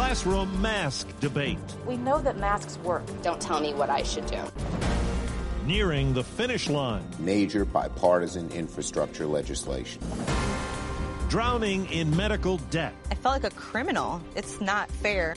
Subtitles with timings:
[0.00, 1.58] Classroom mask debate.
[1.86, 3.02] We know that masks work.
[3.20, 4.42] Don't tell me what I should do.
[5.66, 7.04] Nearing the finish line.
[7.18, 10.00] Major bipartisan infrastructure legislation.
[11.28, 12.94] Drowning in medical debt.
[13.10, 14.22] I felt like a criminal.
[14.34, 15.34] It's not fair.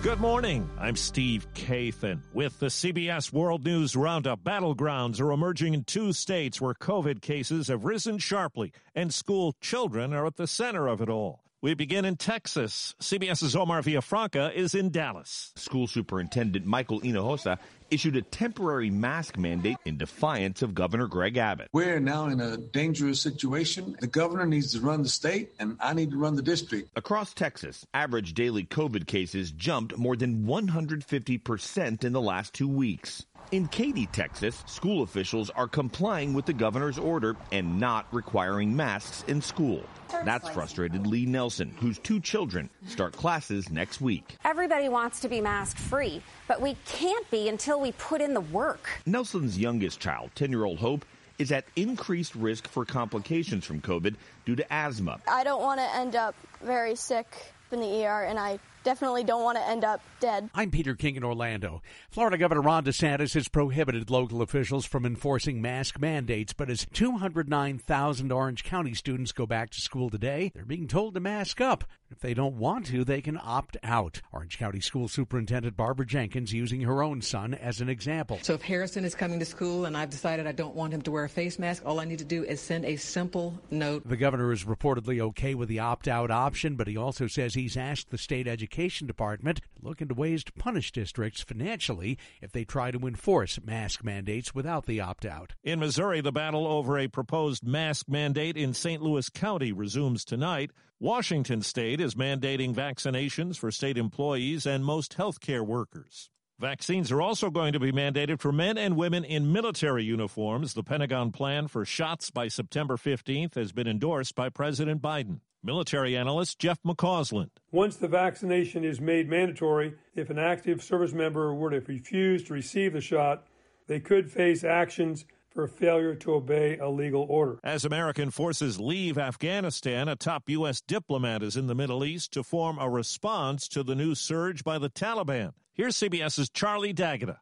[0.00, 0.70] Good morning.
[0.78, 4.44] I'm Steve Kathan with the CBS World News Roundup.
[4.44, 10.12] Battlegrounds are emerging in two states where COVID cases have risen sharply, and school children
[10.12, 11.45] are at the center of it all.
[11.66, 12.94] We begin in Texas.
[13.00, 15.52] CBS's Omar Villafranca is in Dallas.
[15.56, 17.58] School Superintendent Michael Hinojosa
[17.90, 21.70] issued a temporary mask mandate in defiance of Governor Greg Abbott.
[21.72, 23.96] We're now in a dangerous situation.
[23.98, 26.90] The governor needs to run the state, and I need to run the district.
[26.94, 33.26] Across Texas, average daily COVID cases jumped more than 150% in the last two weeks.
[33.52, 39.22] In Katy, Texas, school officials are complying with the governor's order and not requiring masks
[39.28, 39.84] in school.
[40.24, 44.36] That's frustrated Lee Nelson, whose two children start classes next week.
[44.44, 48.40] Everybody wants to be mask free, but we can't be until we put in the
[48.40, 48.88] work.
[49.06, 51.04] Nelson's youngest child, 10 year old Hope,
[51.38, 55.20] is at increased risk for complications from COVID due to asthma.
[55.28, 59.42] I don't want to end up very sick in the ER, and I definitely don't
[59.42, 60.48] want to end up dead.
[60.54, 61.82] I'm Peter King in Orlando.
[62.08, 68.30] Florida Governor Ron DeSantis has prohibited local officials from enforcing mask mandates, but as 209,000
[68.30, 71.82] Orange County students go back to school today, they're being told to mask up.
[72.08, 74.22] If they don't want to, they can opt out.
[74.32, 78.38] Orange County School Superintendent Barbara Jenkins using her own son as an example.
[78.42, 81.10] So if Harrison is coming to school and I've decided I don't want him to
[81.10, 84.08] wear a face mask, all I need to do is send a simple note.
[84.08, 87.76] The governor is reportedly okay with the opt out option, but he also says he's
[87.76, 88.75] asked the state education
[89.06, 94.04] department to look into ways to punish districts financially if they try to enforce mask
[94.04, 95.54] mandates without the opt out.
[95.64, 99.02] In Missouri, the battle over a proposed mask mandate in St.
[99.02, 100.70] Louis County resumes tonight.
[101.00, 106.30] Washington state is mandating vaccinations for state employees and most healthcare workers.
[106.58, 110.72] Vaccines are also going to be mandated for men and women in military uniforms.
[110.72, 115.40] The Pentagon plan for shots by September 15th has been endorsed by President Biden.
[115.62, 117.50] Military analyst Jeff McCausland.
[117.72, 122.54] Once the vaccination is made mandatory, if an active service member were to refuse to
[122.54, 123.44] receive the shot,
[123.86, 127.58] they could face actions for failure to obey a legal order.
[127.64, 130.82] As American forces leave Afghanistan, a top U.S.
[130.82, 134.78] diplomat is in the Middle East to form a response to the new surge by
[134.78, 135.54] the Taliban.
[135.72, 137.38] Here's CBS's Charlie D'Agata.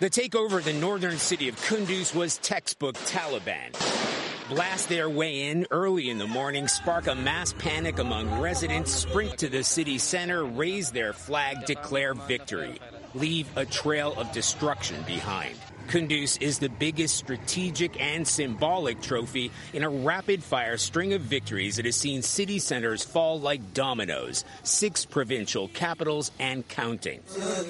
[0.00, 3.74] The takeover of the northern city of Kunduz was textbook Taliban.
[4.48, 9.36] Blast their way in early in the morning, spark a mass panic among residents, sprint
[9.38, 12.80] to the city center, raise their flag, declare victory,
[13.14, 15.54] leave a trail of destruction behind.
[15.88, 21.76] Kunduz is the biggest strategic and symbolic trophy in a rapid fire string of victories
[21.76, 27.22] that has seen city centers fall like dominoes, six provincial capitals and counting.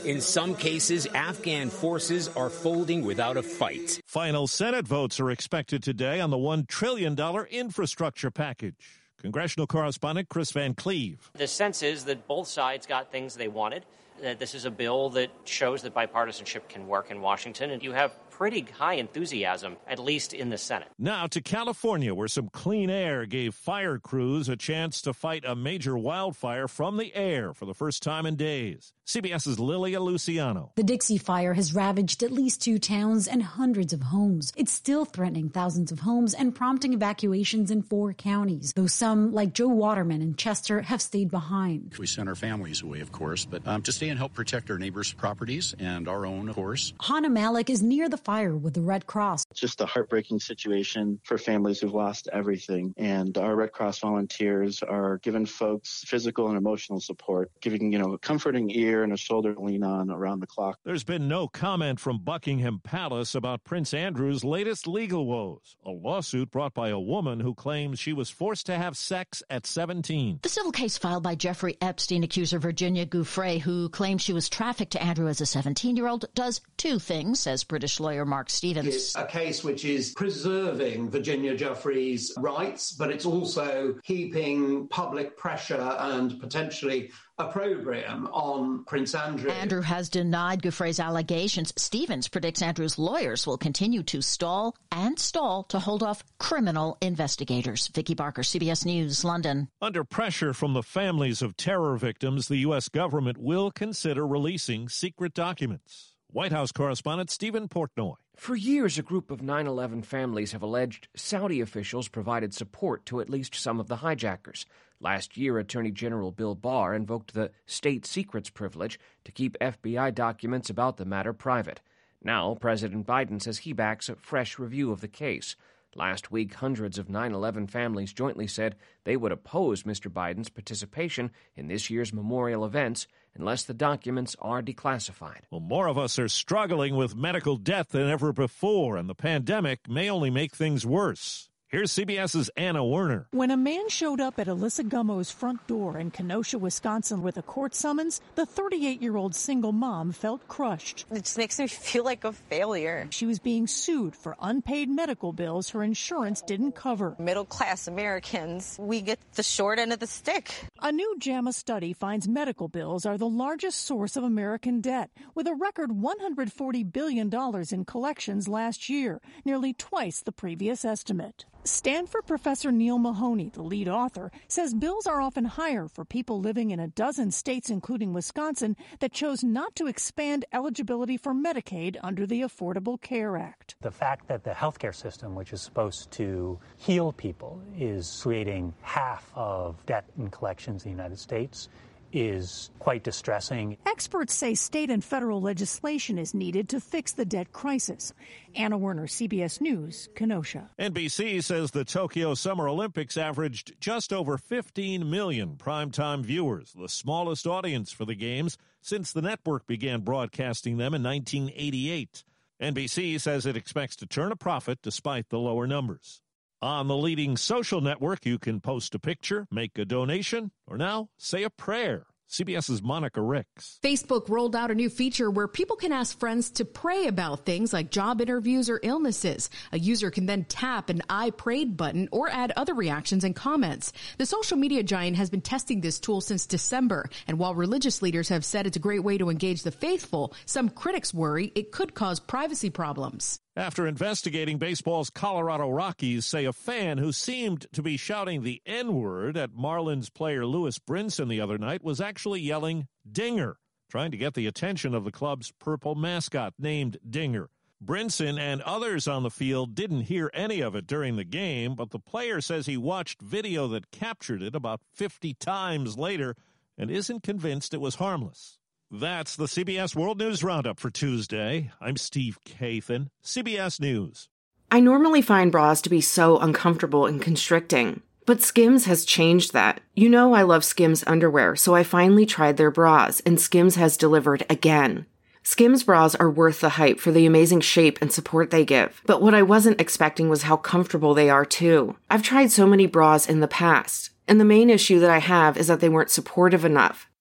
[0.05, 4.01] In some cases, Afghan forces are folding without a fight.
[4.05, 7.17] Final Senate votes are expected today on the $1 trillion
[7.53, 8.75] infrastructure package.
[9.21, 11.31] Congressional correspondent Chris Van Cleve.
[11.35, 13.85] The sense is that both sides got things they wanted
[14.23, 17.71] that this is a bill that shows that bipartisanship can work in Washington.
[17.71, 20.87] And you have pretty high enthusiasm, at least in the Senate.
[20.97, 25.57] Now to California, where some clean air gave fire crews a chance to fight a
[25.57, 28.93] major wildfire from the air for the first time in days.
[29.09, 30.71] CBS's Lilia Luciano.
[30.77, 34.53] The Dixie Fire has ravaged at least two towns and hundreds of homes.
[34.55, 39.55] It's still threatening thousands of homes and prompting evacuations in four counties, though some, like
[39.55, 41.95] Joe Waterman in Chester, have stayed behind.
[41.99, 44.79] We sent our families away, of course, but um, to stay and help protect our
[44.79, 46.93] neighbors' properties and our own, of course.
[47.01, 49.45] Hannah Malik is near the fire with the Red Cross.
[49.51, 52.93] It's just a heartbreaking situation for families who've lost everything.
[52.99, 58.13] And our Red Cross volunteers are giving folks physical and emotional support, giving, you know,
[58.13, 60.79] a comforting ear and a shoulder to lean on around the clock.
[60.85, 66.51] There's been no comment from Buckingham Palace about Prince Andrew's latest legal woes, a lawsuit
[66.51, 70.41] brought by a woman who claims she was forced to have sex at 17.
[70.43, 74.93] The civil case filed by Jeffrey Epstein accuser Virginia Giuffre, who claims she was trafficked
[74.93, 78.87] to Andrew as a 17 year old, does two things, says British lawyer Mark Stevens.
[78.87, 85.97] It's a case which is preserving Virginia Giuffre's rights, but it's also heaping public pressure
[85.99, 89.51] and potentially opprobrium on Prince Andrew.
[89.51, 91.73] Andrew has denied Giuffre's allegations.
[91.77, 97.89] Stevens predicts Andrew's lawyers will continue to stall and stall to hold off criminal investigators.
[97.89, 99.69] Vicky Barker, CBS News, London.
[99.81, 102.89] Under pressure from the families of terror victims, the U.S.
[102.89, 106.15] government will consider releasing secret documents.
[106.31, 108.17] White House correspondent Stephen Portnoy.
[108.37, 113.23] For years, a group of 9 11 families have alleged Saudi officials provided support to
[113.23, 114.67] at least some of the hijackers.
[115.01, 120.69] Last year, Attorney General Bill Barr invoked the state secrets privilege to keep FBI documents
[120.69, 121.81] about the matter private.
[122.23, 125.57] Now, President Biden says he backs a fresh review of the case.
[125.95, 130.13] Last week, hundreds of 9 11 families jointly said they would oppose Mr.
[130.13, 133.07] Biden's participation in this year's memorial events
[133.39, 135.43] unless the documents are declassified.
[135.51, 139.89] Well, more of us are struggling with medical death than ever before, and the pandemic
[139.89, 141.48] may only make things worse.
[141.71, 143.27] Here's CBS's Anna Werner.
[143.33, 147.43] When a man showed up at Alyssa Gummo's front door in Kenosha, Wisconsin with a
[147.43, 151.05] court summons, the 38 year old single mom felt crushed.
[151.11, 153.07] It just makes me feel like a failure.
[153.11, 157.15] She was being sued for unpaid medical bills her insurance didn't cover.
[157.19, 160.55] Middle class Americans, we get the short end of the stick.
[160.81, 165.47] A new JAMA study finds medical bills are the largest source of American debt, with
[165.47, 167.31] a record $140 billion
[167.71, 171.45] in collections last year, nearly twice the previous estimate.
[171.69, 176.71] Stanford professor Neale Mahoney, the lead author, says bills are often higher for people living
[176.71, 182.27] in a dozen states, including Wisconsin, that chose not to expand eligibility for Medicaid under
[182.27, 183.77] the Affordable Care Act.
[183.83, 189.31] The fact that the healthcare system, which is supposed to heal people, is creating half
[189.35, 191.69] of debt and collections in the United States
[192.13, 193.77] is quite distressing.
[193.87, 198.13] Experts say state and federal legislation is needed to fix the debt crisis.
[198.55, 200.71] Anna Werner, CBS News, Kenosha.
[200.79, 207.47] NBC says the Tokyo Summer Olympics averaged just over 15 million primetime viewers, the smallest
[207.47, 212.25] audience for the Games since the network began broadcasting them in 1988.
[212.61, 216.23] NBC says it expects to turn a profit despite the lower numbers.
[216.61, 221.09] On the leading social network, you can post a picture, make a donation, or now
[221.17, 222.07] say a prayer.
[222.29, 223.79] CBS's Monica Ricks.
[223.81, 227.73] Facebook rolled out a new feature where people can ask friends to pray about things
[227.73, 229.49] like job interviews or illnesses.
[229.71, 233.93] A user can then tap an I prayed button or add other reactions and comments.
[234.19, 238.29] The social media giant has been testing this tool since December, and while religious leaders
[238.31, 241.95] have said it's a great way to engage the faithful, some critics worry it could
[241.95, 243.39] cause privacy problems.
[243.59, 248.95] After investigating baseball's Colorado Rockies, say a fan who seemed to be shouting the N
[248.95, 253.57] word at Marlins player Lewis Brinson the other night was actually yelling Dinger,
[253.91, 257.49] trying to get the attention of the club's purple mascot named Dinger.
[257.85, 261.91] Brinson and others on the field didn't hear any of it during the game, but
[261.91, 266.37] the player says he watched video that captured it about 50 times later
[266.79, 268.58] and isn't convinced it was harmless.
[268.91, 271.71] That's the CBS World News Roundup for Tuesday.
[271.79, 274.31] I'm Steve Kathan, CBS News.
[274.71, 279.83] I normally find bras to be so uncomfortable and constricting, but Skims has changed that.
[279.95, 283.99] You know, I love Skims underwear, so I finally tried their bras, and Skims has
[283.99, 285.05] delivered again.
[285.43, 289.21] Skims bras are worth the hype for the amazing shape and support they give, but
[289.21, 291.95] what I wasn't expecting was how comfortable they are too.
[292.09, 295.59] I've tried so many bras in the past, and the main issue that I have
[295.59, 297.07] is that they weren't supportive enough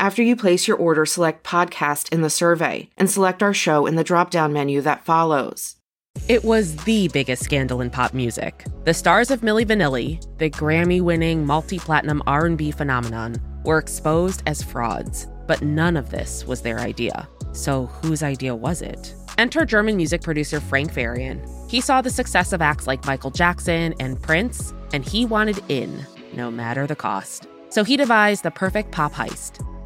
[0.00, 3.96] After you place your order, select podcast in the survey and select our show in
[3.96, 5.74] the drop down menu that follows.
[6.28, 8.64] It was the biggest scandal in pop music.
[8.84, 15.26] The stars of Milli Vanilli, the Grammy-winning multi-platinum R&B phenomenon, were exposed as frauds.
[15.48, 17.28] But none of this was their idea.
[17.52, 19.12] So whose idea was it?
[19.36, 21.44] Enter German music producer Frank Farian.
[21.68, 26.06] He saw the success of acts like Michael Jackson and Prince, and he wanted in,
[26.34, 27.48] no matter the cost.
[27.70, 29.64] So he devised the perfect pop heist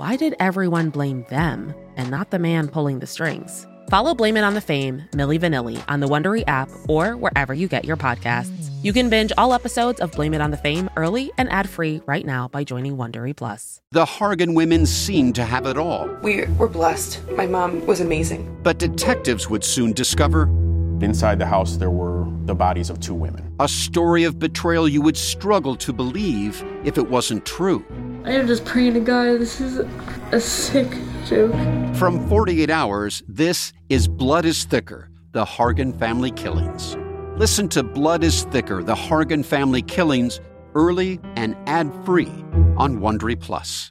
[0.00, 3.66] why did everyone blame them and not the man pulling the strings?
[3.90, 7.68] Follow Blame It on the Fame, Milli Vanilli, on the Wondery app or wherever you
[7.68, 8.70] get your podcasts.
[8.82, 12.24] You can binge all episodes of Blame It on the Fame early and ad-free right
[12.24, 13.82] now by joining Wondery Plus.
[13.90, 16.08] The Hargan women seemed to have it all.
[16.22, 17.20] We were blessed.
[17.32, 18.58] My mom was amazing.
[18.62, 20.46] But detectives would soon discover
[21.02, 23.54] Inside the house, there were the bodies of two women.
[23.58, 27.82] A story of betrayal you would struggle to believe if it wasn't true.
[28.22, 29.78] I am just praying to God, this is
[30.30, 30.90] a sick
[31.24, 31.54] joke.
[31.96, 36.98] From 48 Hours, this is Blood is Thicker The Hargan Family Killings.
[37.38, 40.38] Listen to Blood is Thicker The Hargan Family Killings
[40.74, 42.30] early and ad free
[42.76, 43.88] on Wondery Plus.